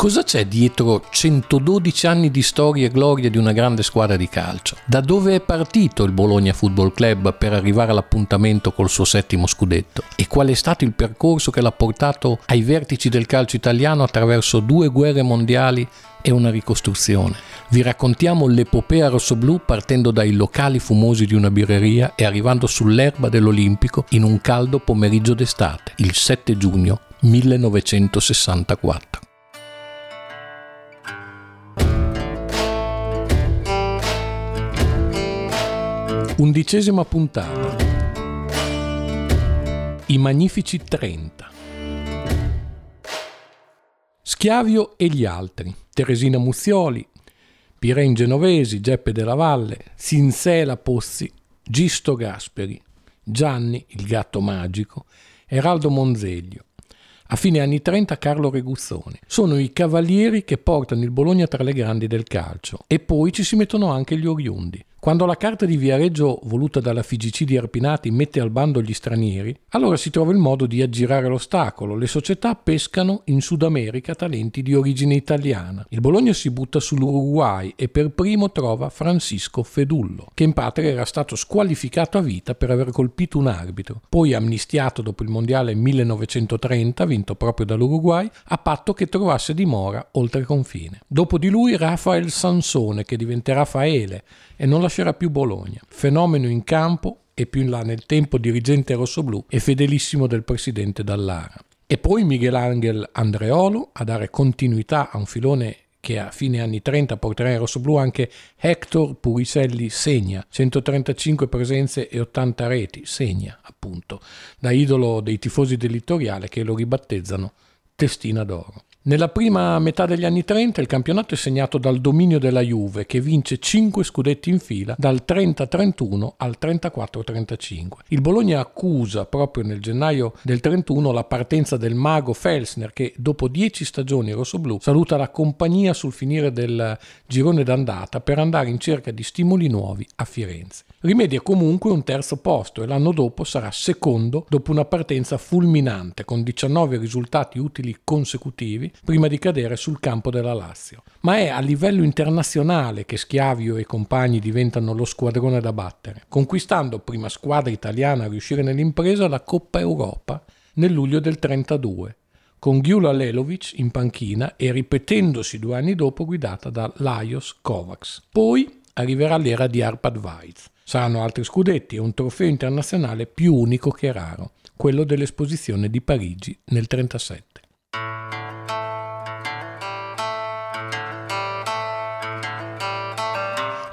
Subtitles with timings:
[0.00, 4.78] Cosa c'è dietro 112 anni di storia e gloria di una grande squadra di calcio?
[4.86, 10.02] Da dove è partito il Bologna Football Club per arrivare all'appuntamento col suo settimo scudetto?
[10.16, 14.60] E qual è stato il percorso che l'ha portato ai vertici del calcio italiano attraverso
[14.60, 15.86] due guerre mondiali
[16.22, 17.36] e una ricostruzione?
[17.68, 24.06] Vi raccontiamo l'epopea rossoblù partendo dai locali fumosi di una birreria e arrivando sull'erba dell'Olimpico
[24.12, 29.09] in un caldo pomeriggio d'estate, il 7 giugno 1964.
[36.40, 37.76] Undicesima puntata.
[40.06, 41.50] I magnifici 30.
[44.22, 45.74] Schiavio e gli altri.
[45.92, 47.06] Teresina Muzzioli,
[47.78, 51.30] Piren Genovesi, Geppe della Valle, Sinsela Pozzi,
[51.62, 52.80] Gisto Gasperi,
[53.22, 55.04] Gianni, il gatto magico,
[55.46, 56.64] Eraldo Monzeglio.
[57.26, 59.20] A fine anni 30 Carlo Reguzzoni.
[59.26, 62.78] Sono i cavalieri che portano il Bologna tra le grandi del calcio.
[62.86, 64.82] E poi ci si mettono anche gli oriundi.
[65.00, 69.58] Quando la carta di Viareggio, voluta dalla FIGC di Arpinati, mette al bando gli stranieri,
[69.70, 71.96] allora si trova il modo di aggirare l'ostacolo.
[71.96, 75.86] Le società pescano in Sud America talenti di origine italiana.
[75.88, 81.06] Il Bologna si butta sull'Uruguay e per primo trova Francisco Fedullo, che in patria era
[81.06, 87.06] stato squalificato a vita per aver colpito un arbitro, poi amnistiato dopo il mondiale 1930,
[87.06, 91.00] vinto proprio dall'Uruguay, a patto che trovasse dimora oltre confine.
[91.06, 94.24] Dopo di lui Rafael Sansone, che diventerà Faele
[94.60, 95.80] e non lascerà più Bologna.
[95.86, 101.04] Fenomeno in campo e più in là nel tempo dirigente rossoblù e fedelissimo del presidente
[101.04, 101.54] Dallara.
[101.86, 107.18] E poi Michelangelo Andreolo a dare continuità a un filone che a fine anni 30
[107.18, 114.20] porterà in rossoblù anche Hector Puriselli Segna, 135 presenze e 80 reti, Segna appunto,
[114.58, 117.52] da idolo dei tifosi dell'Ittoriale che lo ribattezzano
[117.94, 118.84] Testina d'Oro.
[119.02, 123.18] Nella prima metà degli anni 30 il campionato è segnato dal dominio della Juve che
[123.22, 127.88] vince 5 scudetti in fila dal 30-31 al 34-35.
[128.08, 133.48] Il Bologna accusa proprio nel gennaio del 31 la partenza del mago Felsner che dopo
[133.48, 139.10] 10 stagioni rossoblù saluta la compagnia sul finire del girone d'andata per andare in cerca
[139.10, 140.84] di stimoli nuovi a Firenze.
[141.00, 146.42] Rimedia comunque un terzo posto e l'anno dopo sarà secondo dopo una partenza fulminante con
[146.42, 151.02] 19 risultati utili consecutivi prima di cadere sul campo della Lazio.
[151.20, 156.98] Ma è a livello internazionale che Schiavio e compagni diventano lo squadrone da battere, conquistando
[156.98, 162.16] prima squadra italiana a riuscire nell'impresa la Coppa Europa nel luglio del 32
[162.58, 168.26] con Gyula Lelovic in panchina e ripetendosi due anni dopo guidata da Lajos Kovacs.
[168.30, 173.92] Poi arriverà l'era di Arpad Weiz Saranno altri scudetti e un trofeo internazionale più unico
[173.92, 178.29] che raro, quello dell'esposizione di Parigi nel 1937.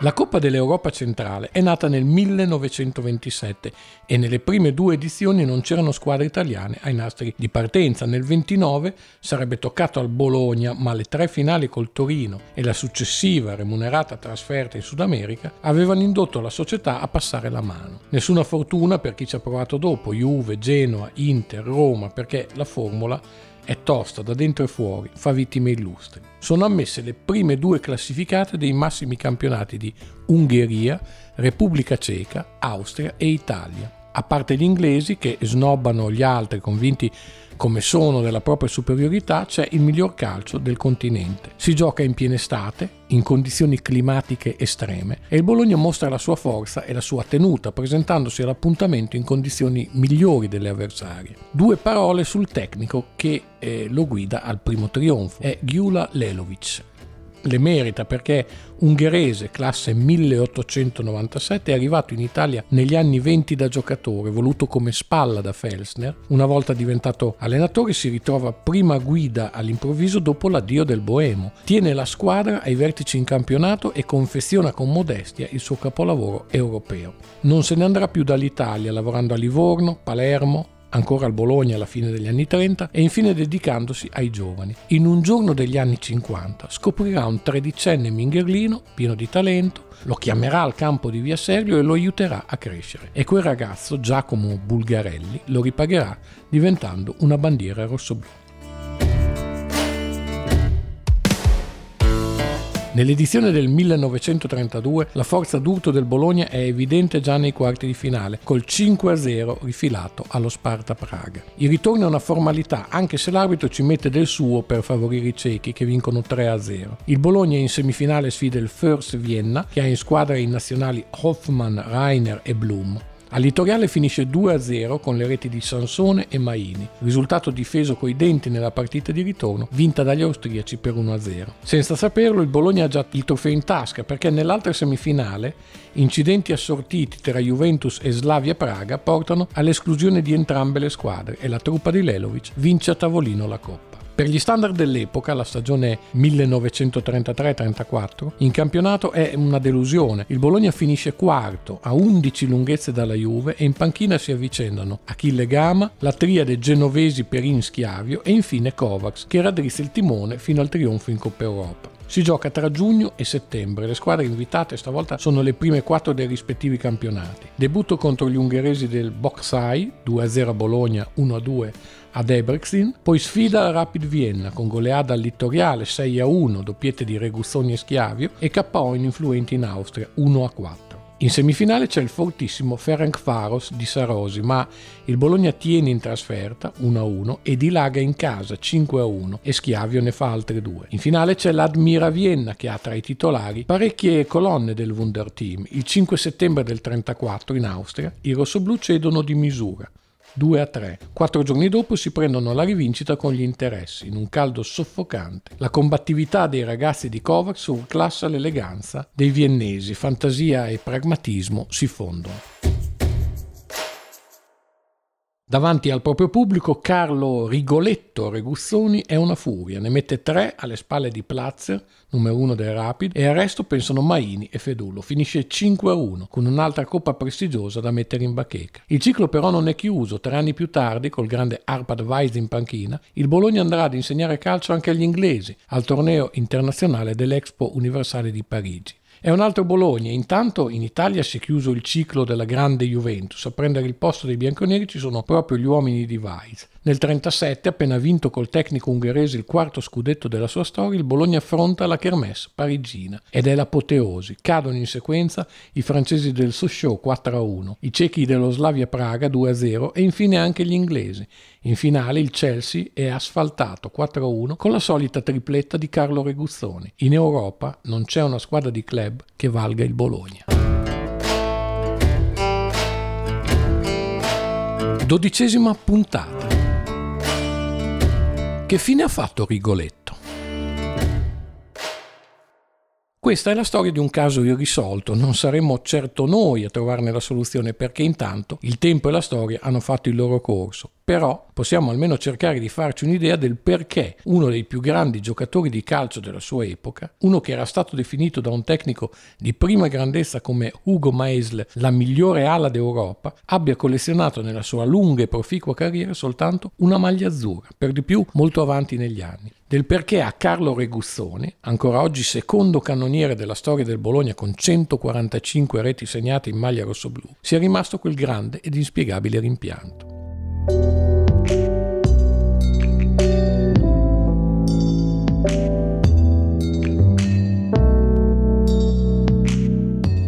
[0.01, 3.71] La Coppa dell'Europa centrale è nata nel 1927
[4.05, 8.05] e nelle prime due edizioni non c'erano squadre italiane ai nastri di partenza.
[8.05, 13.55] Nel 29 sarebbe toccato al Bologna, ma le tre finali col Torino e la successiva
[13.55, 18.01] remunerata trasferta in Sud America avevano indotto la società a passare la mano.
[18.09, 23.19] Nessuna fortuna per chi ci ha provato dopo, Juve, Genoa, Inter, Roma, perché la formula
[23.65, 26.21] è tosta da dentro e fuori, fa vittime illustri.
[26.39, 29.93] Sono ammesse le prime due classificate dei massimi campionati di
[30.27, 30.99] Ungheria,
[31.35, 37.11] Repubblica Ceca, Austria e Italia a parte gli inglesi che snobbano gli altri convinti
[37.55, 41.51] come sono della propria superiorità, c'è il miglior calcio del continente.
[41.55, 46.35] Si gioca in piena estate, in condizioni climatiche estreme e il Bologna mostra la sua
[46.35, 51.35] forza e la sua tenuta, presentandosi all'appuntamento in condizioni migliori delle avversarie.
[51.51, 56.83] Due parole sul tecnico che eh, lo guida al primo trionfo, è Gyula Lelovic
[57.47, 58.45] le merita perché
[58.79, 65.41] ungherese, classe 1897, è arrivato in Italia negli anni 20 da giocatore, voluto come spalla
[65.41, 66.15] da Felsner.
[66.27, 71.51] Una volta diventato allenatore si ritrova prima guida all'improvviso dopo l'addio del Boemo.
[71.63, 77.15] Tiene la squadra ai vertici in campionato e confeziona con modestia il suo capolavoro europeo.
[77.41, 82.11] Non se ne andrà più dall'Italia, lavorando a Livorno, Palermo, ancora al Bologna alla fine
[82.11, 84.75] degli anni 30 e infine dedicandosi ai giovani.
[84.87, 90.61] In un giorno degli anni 50 scoprirà un tredicenne mingherlino pieno di talento, lo chiamerà
[90.61, 93.09] al campo di Via Serlio e lo aiuterà a crescere.
[93.11, 96.17] E quel ragazzo, Giacomo Bulgarelli, lo ripagherà
[96.49, 98.27] diventando una bandiera rossoblù.
[102.97, 108.39] Nell'edizione del 1932 la forza d'urto del Bologna è evidente già nei quarti di finale,
[108.41, 111.43] col 5-0 rifilato allo Sparta Praga.
[111.57, 115.35] Il ritorno è una formalità, anche se l'arbitro ci mette del suo per favorire i
[115.35, 116.87] cechi che vincono 3-0.
[117.03, 121.77] Il Bologna in semifinale sfida il First Vienna, che ha in squadra i nazionali Hoffmann,
[121.77, 122.99] Rainer e Blum.
[123.29, 128.71] All'Itoriale finisce 2-0 con le reti di Sansone e Maini, risultato difeso coi denti nella
[128.71, 131.45] partita di ritorno, vinta dagli austriaci per 1-0.
[131.61, 135.55] Senza saperlo il Bologna ha già il trofeo in tasca perché nell'altra semifinale
[135.93, 141.59] incidenti assortiti tra Juventus e Slavia Praga portano all'esclusione di entrambe le squadre e la
[141.59, 143.96] truppa di Lelovic vince a tavolino la Coppa.
[144.17, 150.25] Per gli standard dell'epoca, la stagione 1933-34, in campionato è una delusione.
[150.29, 155.45] Il Bologna finisce quarto, a 11 lunghezze dalla Juve e in panchina si avvicendano Achille
[155.45, 160.69] Gama, la triade genovesi Perin Schiavio e infine Kovacs, che raddrizza il timone fino al
[160.69, 161.96] trionfo in Coppa Europa.
[162.07, 163.85] Si gioca tra giugno e settembre.
[163.85, 167.47] Le squadre invitate stavolta sono le prime quattro dei rispettivi campionati.
[167.53, 171.71] Debutto contro gli ungheresi del Boxai, 2-0 a Bologna, 1-2
[172.11, 177.73] a Debrecen, poi sfida la Rapid Vienna con goleada al Littoriale 6-1, doppiette di Reguzzoni
[177.73, 180.86] e Schiavio e KO in influenti in Austria 1-4.
[181.21, 184.67] In semifinale c'è il fortissimo Ferencvaros di Sarosi, ma
[185.05, 190.31] il Bologna tiene in trasferta 1-1 e dilaga in casa 5-1 e Schiavio ne fa
[190.31, 190.85] altre due.
[190.89, 195.65] In finale c'è l'Admira Vienna che ha tra i titolari parecchie colonne del Wunder Team.
[195.69, 199.89] Il 5 settembre del 34 in Austria i rossoblù cedono di misura.
[200.33, 200.99] 2 a 3.
[201.13, 205.51] Quattro giorni dopo si prendono la rivincita con gli interessi, in un caldo soffocante.
[205.57, 212.56] La combattività dei ragazzi di Kovacs surclassa l'eleganza dei viennesi, fantasia e pragmatismo si fondono.
[215.49, 221.07] Davanti al proprio pubblico Carlo Rigoletto Reguzzoni è una furia, ne mette tre alle spalle
[221.07, 224.99] di Platzer, numero uno del Rapid, e al resto pensano Maini e Fedullo.
[224.99, 228.81] Finisce 5-1 con un'altra coppa prestigiosa da mettere in bacheca.
[228.87, 232.49] Il ciclo però non è chiuso, tre anni più tardi, col grande Arpad Weiss in
[232.49, 238.31] panchina, il Bologna andrà ad insegnare calcio anche agli inglesi al torneo internazionale dell'Expo Universale
[238.31, 238.95] di Parigi.
[239.19, 240.11] È un altro Bologna.
[240.11, 243.45] Intanto in Italia si è chiuso il ciclo della grande Juventus.
[243.45, 246.67] A prendere il posto dei bianconeri ci sono proprio gli uomini di Weiss.
[246.87, 251.39] Nel 1937, appena vinto col tecnico ungherese il quarto scudetto della sua storia, il Bologna
[251.39, 254.37] affronta la Kermesse parigina ed è l'apoteosi.
[254.39, 260.01] Cadono in sequenza i francesi del Sochaux 4-1, i cechi dello Slavia Praga 2-0 e
[260.01, 261.27] infine anche gli inglesi.
[261.63, 266.89] In finale il Chelsea è asfaltato 4-1 con la solita tripletta di Carlo Reguzzoni.
[266.99, 270.45] In Europa non c'è una squadra di club che valga il Bologna.
[275.05, 276.36] Dodicesima puntata.
[278.67, 280.17] Che fine ha fatto Rigoletto?
[283.17, 287.21] Questa è la storia di un caso irrisolto, non saremmo certo noi a trovarne la
[287.21, 290.91] soluzione perché intanto il tempo e la storia hanno fatto il loro corso.
[291.07, 295.81] Però possiamo almeno cercare di farci un'idea del perché uno dei più grandi giocatori di
[295.81, 300.41] calcio della sua epoca, uno che era stato definito da un tecnico di prima grandezza
[300.41, 306.13] come Hugo Meisl la migliore ala d'Europa, abbia collezionato nella sua lunga e proficua carriera
[306.13, 310.73] soltanto una maglia azzurra, per di più molto avanti negli anni del perché a Carlo
[310.73, 316.83] Reguzzoni, ancora oggi secondo cannoniere della storia del Bologna con 145 reti segnate in maglia
[316.83, 320.16] rossoblù, sia rimasto quel grande ed inspiegabile rimpianto.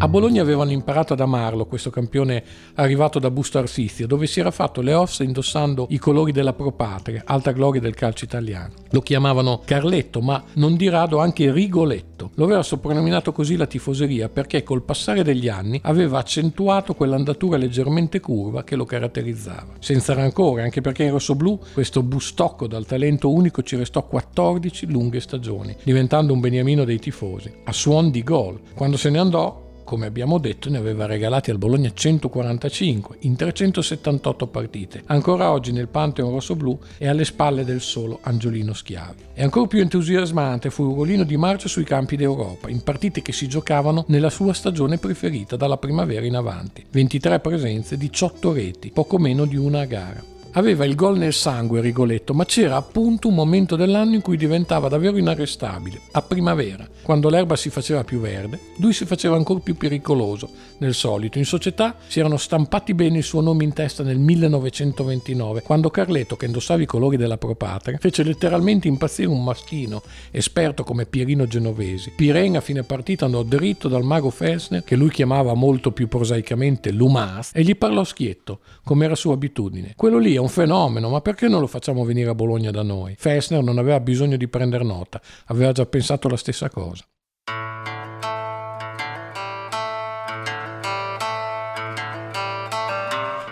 [0.09, 4.81] Bologna avevano imparato ad amarlo questo campione arrivato da Busto Arsizio, dove si era fatto
[4.81, 8.73] le ossa indossando i colori della Propatria, alta gloria del calcio italiano.
[8.89, 12.31] Lo chiamavano Carletto, ma non di rado anche Rigoletto.
[12.33, 18.19] Lo aveva soprannominato così la tifoseria perché col passare degli anni aveva accentuato quell'andatura leggermente
[18.19, 19.75] curva che lo caratterizzava.
[19.77, 25.19] Senza rancore, anche perché in rossoblù questo bustocco dal talento unico ci restò 14 lunghe
[25.19, 28.59] stagioni, diventando un beniamino dei tifosi, a suon di gol.
[28.73, 34.45] Quando se ne andò, come abbiamo detto, ne aveva regalati al Bologna 145 in 378
[34.45, 35.01] partite.
[35.07, 39.23] Ancora oggi nel Pantheon rossoblù è alle spalle del solo Angiolino Schiavi.
[39.33, 43.47] E ancora più entusiasmante fu Ugolino di marcia sui campi d'Europa, in partite che si
[43.47, 46.85] giocavano nella sua stagione preferita dalla primavera in avanti.
[46.87, 50.37] 23 presenze, 18 reti, poco meno di una gara.
[50.53, 54.89] Aveva il gol nel sangue Rigoletto, ma c'era appunto un momento dell'anno in cui diventava
[54.89, 59.77] davvero inarrestabile, a primavera, quando l'erba si faceva più verde, lui si faceva ancora più
[59.77, 61.37] pericoloso del solito.
[61.37, 66.35] In società si erano stampati bene il suo nome in testa nel 1929, quando Carletto,
[66.35, 70.01] che indossava i colori della Propatria, fece letteralmente impazzire un maschino
[70.31, 72.11] esperto come Pierino Genovesi.
[72.15, 76.91] Piren a fine partita andò dritto dal mago Felsner, che lui chiamava molto più prosaicamente
[76.91, 79.93] Lumas, e gli parlò schietto, come era sua abitudine.
[79.95, 83.15] Quello lì è un fenomeno, ma perché non lo facciamo venire a Bologna da noi?
[83.17, 87.05] Fessner non aveva bisogno di prendere nota, aveva già pensato la stessa cosa.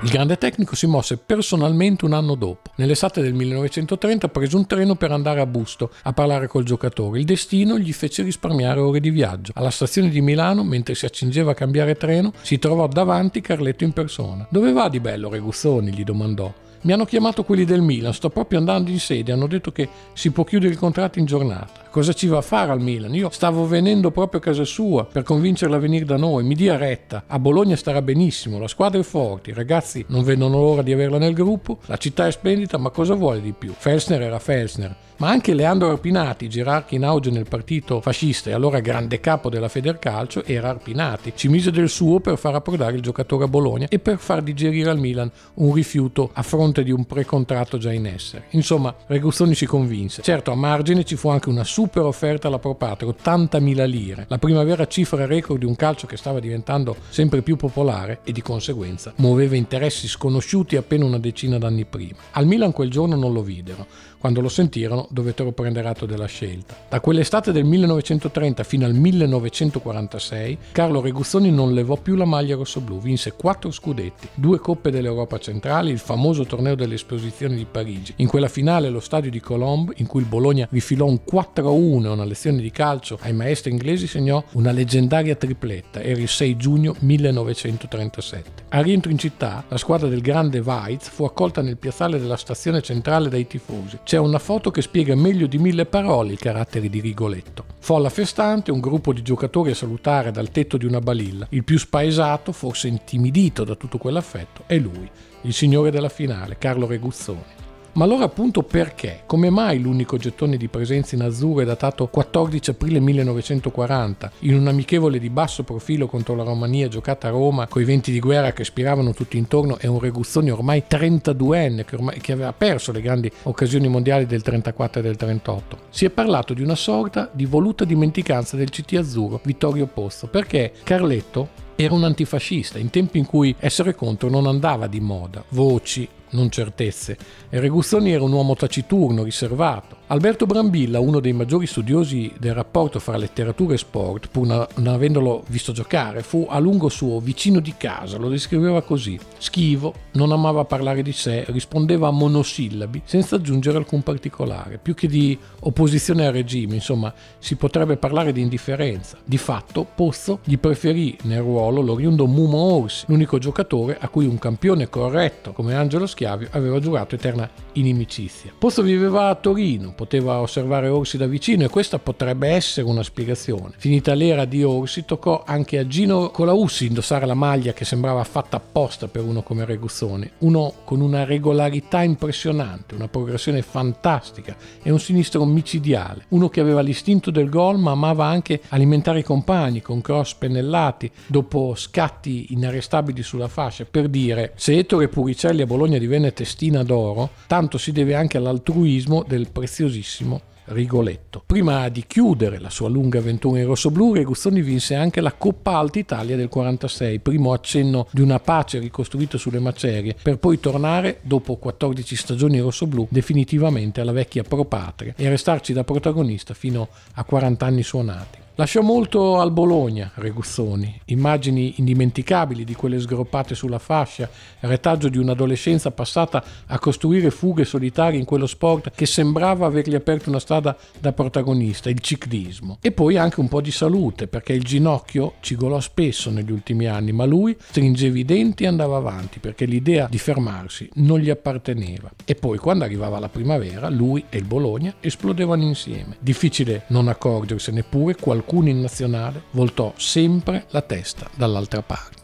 [0.04, 2.70] Il grande tecnico si mosse personalmente un anno dopo.
[2.75, 7.18] Nell'estate del 1930 prese un treno per andare a Busto a parlare col giocatore.
[7.18, 9.54] Il destino gli fece risparmiare ore di viaggio.
[9.56, 13.92] Alla stazione di Milano, mentre si accingeva a cambiare treno, si trovò davanti Carletto in
[13.92, 14.46] persona.
[14.51, 15.92] Dove va di bello Reguzzoni?
[15.92, 16.54] gli domandò.
[16.81, 20.31] Mi hanno chiamato quelli del Milan, sto proprio andando in sede, hanno detto che si
[20.31, 21.87] può chiudere il contratto in giornata.
[21.89, 23.15] Cosa ci va a fare al Milan?
[23.15, 26.77] Io stavo venendo proprio a casa sua per convincerla a venire da noi, mi dia
[26.77, 27.24] retta.
[27.27, 31.17] A Bologna starà benissimo, la squadra è forte, i ragazzi non vedono l'ora di averla
[31.17, 33.74] nel gruppo, la città è splendida, ma cosa vuole di più?
[33.75, 38.79] Felsner era Felsner, ma anche Leandro Arpinati, gerarca in auge nel partito fascista e allora
[38.79, 41.34] grande capo della Federcalcio, era Arpinati.
[41.36, 44.91] Ci mise del suo per far approdare il giocatore a Bologna e per far digerire
[44.91, 48.46] al Milan un rifiuto a fronte di un precontratto già in essere.
[48.51, 50.22] Insomma, Reguzzoni si convinse.
[50.22, 54.88] Certo, a margine ci fu anche una super offerta alla Propatria, 80.000 lire, la primavera
[54.88, 59.55] cifra record di un calcio che stava diventando sempre più popolare e di conseguenza muoveva
[59.55, 62.17] interessi sconosciuti appena una decina d'anni prima.
[62.31, 63.86] Al Milan quel giorno non lo videro,
[64.27, 66.75] quando lo sentirono dovettero prendere atto della scelta.
[66.89, 73.00] Da quell'estate del 1930 fino al 1946 Carlo Reguzzoni non levò più la maglia rossoblù,
[73.00, 78.15] vinse quattro scudetti, due coppe dell'Europa centrale, il famoso torneo delle esposizioni di Parigi.
[78.17, 82.12] In quella finale allo stadio di Colombe, in cui il Bologna rifilò un 4-1 a
[82.12, 86.96] una lezione di calcio ai maestri inglesi, segnò una leggendaria tripletta, era il 6 giugno
[87.00, 88.65] 1937.
[88.69, 92.81] A rientro in città, la squadra del grande Weiz fu accolta nel piazzale della stazione
[92.81, 94.00] centrale dai tifosi.
[94.17, 97.65] C'è una foto che spiega meglio di mille parole i caratteri di Rigoletto.
[97.77, 101.45] Folla festante, un gruppo di giocatori a salutare dal tetto di una balilla.
[101.51, 105.07] Il più spaesato, forse intimidito da tutto quell'affetto, è lui,
[105.41, 107.56] il signore della finale, Carlo Reguzzoni.
[107.98, 109.22] Ma allora appunto perché?
[109.25, 114.68] Come mai l'unico gettone di presenza in azzurro è datato 14 aprile 1940 in un
[114.68, 118.63] amichevole di basso profilo contro la Romania giocata a Roma coi venti di guerra che
[118.66, 123.32] spiravano tutti intorno e un Reguzzoni ormai 32enne che, ormai, che aveva perso le grandi
[123.44, 125.77] occasioni mondiali del 34 e del 38?
[125.89, 130.72] Si è parlato di una sorta di voluta dimenticanza del CT azzurro Vittorio Pozzo perché
[130.84, 135.44] Carletto era un antifascista in tempi in cui essere contro non andava di moda.
[135.50, 137.17] Voci, non certezze.
[137.50, 139.96] E Reguzzoni era un uomo taciturno, riservato.
[140.07, 145.43] Alberto Brambilla, uno dei maggiori studiosi del rapporto fra letteratura e sport, pur non avendolo
[145.48, 149.19] visto giocare, fu a lungo suo vicino di casa, lo descriveva così.
[149.38, 154.79] Schivo, non amava parlare di sé, rispondeva a monosillabi senza aggiungere alcun particolare.
[154.81, 159.17] Più che di opposizione al regime, insomma, si potrebbe parlare di indifferenza.
[159.24, 164.39] Di fatto, Pozzo gli preferì nel ruolo l'oriundo Mumo Orsi, l'unico giocatore a cui un
[164.39, 168.51] campione corretto come Angelo Schiavio aveva giurato eterna inimicizia.
[168.57, 173.75] Pozzo viveva a Torino, poteva osservare Orsi da vicino e questa potrebbe essere una spiegazione.
[173.77, 178.57] Finita l'era di Orsi, toccò anche a Gino Colaussi indossare la maglia che sembrava fatta
[178.57, 185.00] apposta per uno come Reguzzoni, uno con una regolarità impressionante, una progressione fantastica e un
[185.00, 190.01] sinistro micidiale, uno che aveva l'istinto del gol ma amava anche alimentare i compagni con
[190.01, 196.33] cross pennellati dopo scatti inarrestabili sulla fascia, per dire se Ettore Puricelli a Bologna divenne
[196.33, 201.43] testina d'oro, tanto si deve anche all'altruismo del preziosissimo Rigoletto.
[201.45, 205.97] Prima di chiudere la sua lunga avventura in rossoblù, Reguzzoni vinse anche la Coppa Alta
[205.97, 211.55] Italia del 46, primo accenno di una pace ricostruita sulle macerie, per poi tornare, dopo
[211.55, 217.23] 14 stagioni in rossoblù, definitivamente alla vecchia pro patria e restarci da protagonista fino a
[217.23, 218.45] 40 anni suonati.
[218.59, 224.27] Lasciò molto al Bologna, Reguzzoni, immagini indimenticabili di quelle sgroppate sulla fascia,
[224.61, 230.29] retaggio di un'adolescenza passata a costruire fughe solitarie in quello sport che sembrava avergli aperto
[230.29, 232.79] una strada da protagonista, il ciclismo.
[232.81, 237.11] E poi anche un po' di salute, perché il ginocchio cigolò spesso negli ultimi anni,
[237.11, 242.09] ma lui stringeva i denti e andava avanti, perché l'idea di fermarsi non gli apparteneva.
[242.25, 246.17] E poi quando arrivava la primavera, lui e il Bologna esplodevano insieme.
[246.17, 252.16] Difficile non accorgersene neppure qualcuno alcuni in nazionale, voltò sempre la testa dall'altra parte.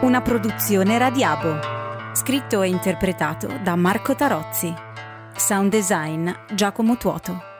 [0.00, 1.72] Una produzione Radiabo.
[2.12, 4.74] Scritto e interpretato da Marco Tarozzi.
[5.36, 7.53] Sound design Giacomo Tuoto.